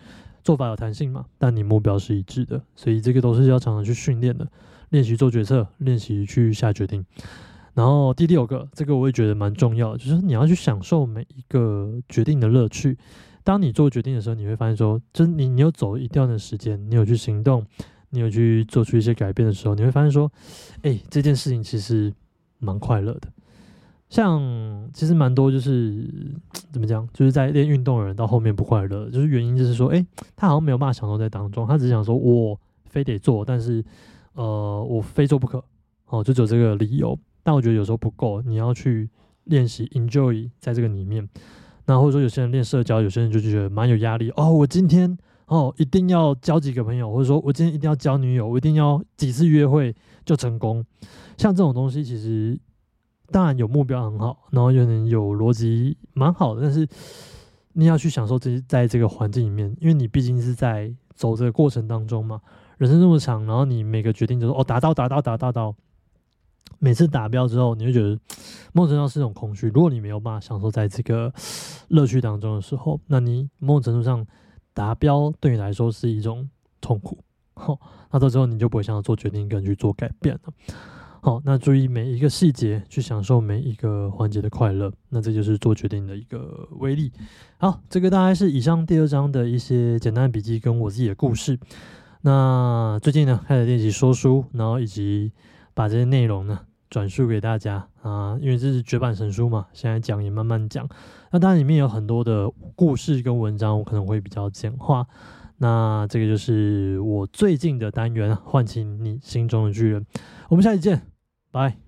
[0.43, 1.26] 做法有弹性嘛？
[1.38, 4.47] 但你目标是一致的，所以这个都是要常常去训练的，
[4.89, 7.05] 练习做决策，练习去下决定。
[7.74, 12.97] 然后第六个，这个我也觉得蛮重要的，就是你要去享受每一个决定的乐趣。
[13.43, 17.65] 当你做决定的时候，你会发现说，就是你你有走一段的时间，你有去行动，
[18.09, 20.32] 你有去做出一些改变的时候，你会发现说，
[20.82, 22.11] 哎，这件事情其实
[22.57, 23.30] 蛮快乐的。
[24.10, 26.08] 像其实蛮多就是
[26.72, 30.05] 怎么讲，就是在练运动的人到后面不快乐，就是原因就是说，哎，
[30.36, 33.84] 他好像没有办法享受在当中，他只想说我非得做，但是
[34.34, 35.64] 呃，我非做不可，
[36.08, 37.18] 哦，就只有这个理由。
[37.43, 39.10] 但我觉得有时候不够，你要去
[39.45, 41.28] 练习 enjoy 在这个里面。
[41.86, 44.51] 那或者说有些人练社交，有些人就觉得蛮有压力哦。
[44.51, 49.95] 我今天哦一定要交几个朋友，或者说我今天一定要交女友，我一定要几次约会
[50.26, 50.86] 就成功。
[51.38, 52.60] 像这种东西，其实
[53.32, 56.88] 当然有目标很好，然后有点有逻辑蛮好的，但是
[57.74, 62.42] 你要去享受这在这个环境里面，因为你毕竟是在走这个过程当中嘛。
[62.78, 65.76] 人生这么长，然后你每个决定就是哦达到达到达到到。
[66.80, 68.20] 每次达标之后，你会觉得
[68.74, 69.68] 某种程度是一种空虚。
[69.68, 71.34] 如果你没有办法享受在这个
[71.88, 74.24] 乐趣当中的时候，那你某种程度上
[74.74, 76.48] 达标对你来说是一种
[76.82, 77.18] 痛苦。
[77.56, 77.80] 好，
[78.12, 80.54] 那到时候你就不会想要做决定跟去做改变了。
[81.22, 84.91] 好，那注意每一个细节，去享受每一个环节的快乐。
[85.09, 87.11] 那这就是做决定的一个威力。
[87.57, 91.59] 好，这个大概是以上第二章的一些简单的笔记跟我自己的故事。
[92.22, 95.32] 那最近呢，开始练习说书，然后以及。
[95.78, 96.59] 把这些内容呢
[96.89, 100.89] 转述给大家啊，因为这是绝版神书嘛，现在讲也慢慢讲。
[101.30, 105.05] 那当然里面有很多的故事跟文章，我可能会比较简化。
[105.58, 110.05] 那这个就是我最近的单元，唤起你心中的巨人。
[110.49, 111.01] 我们下期见，
[111.51, 111.87] 拜。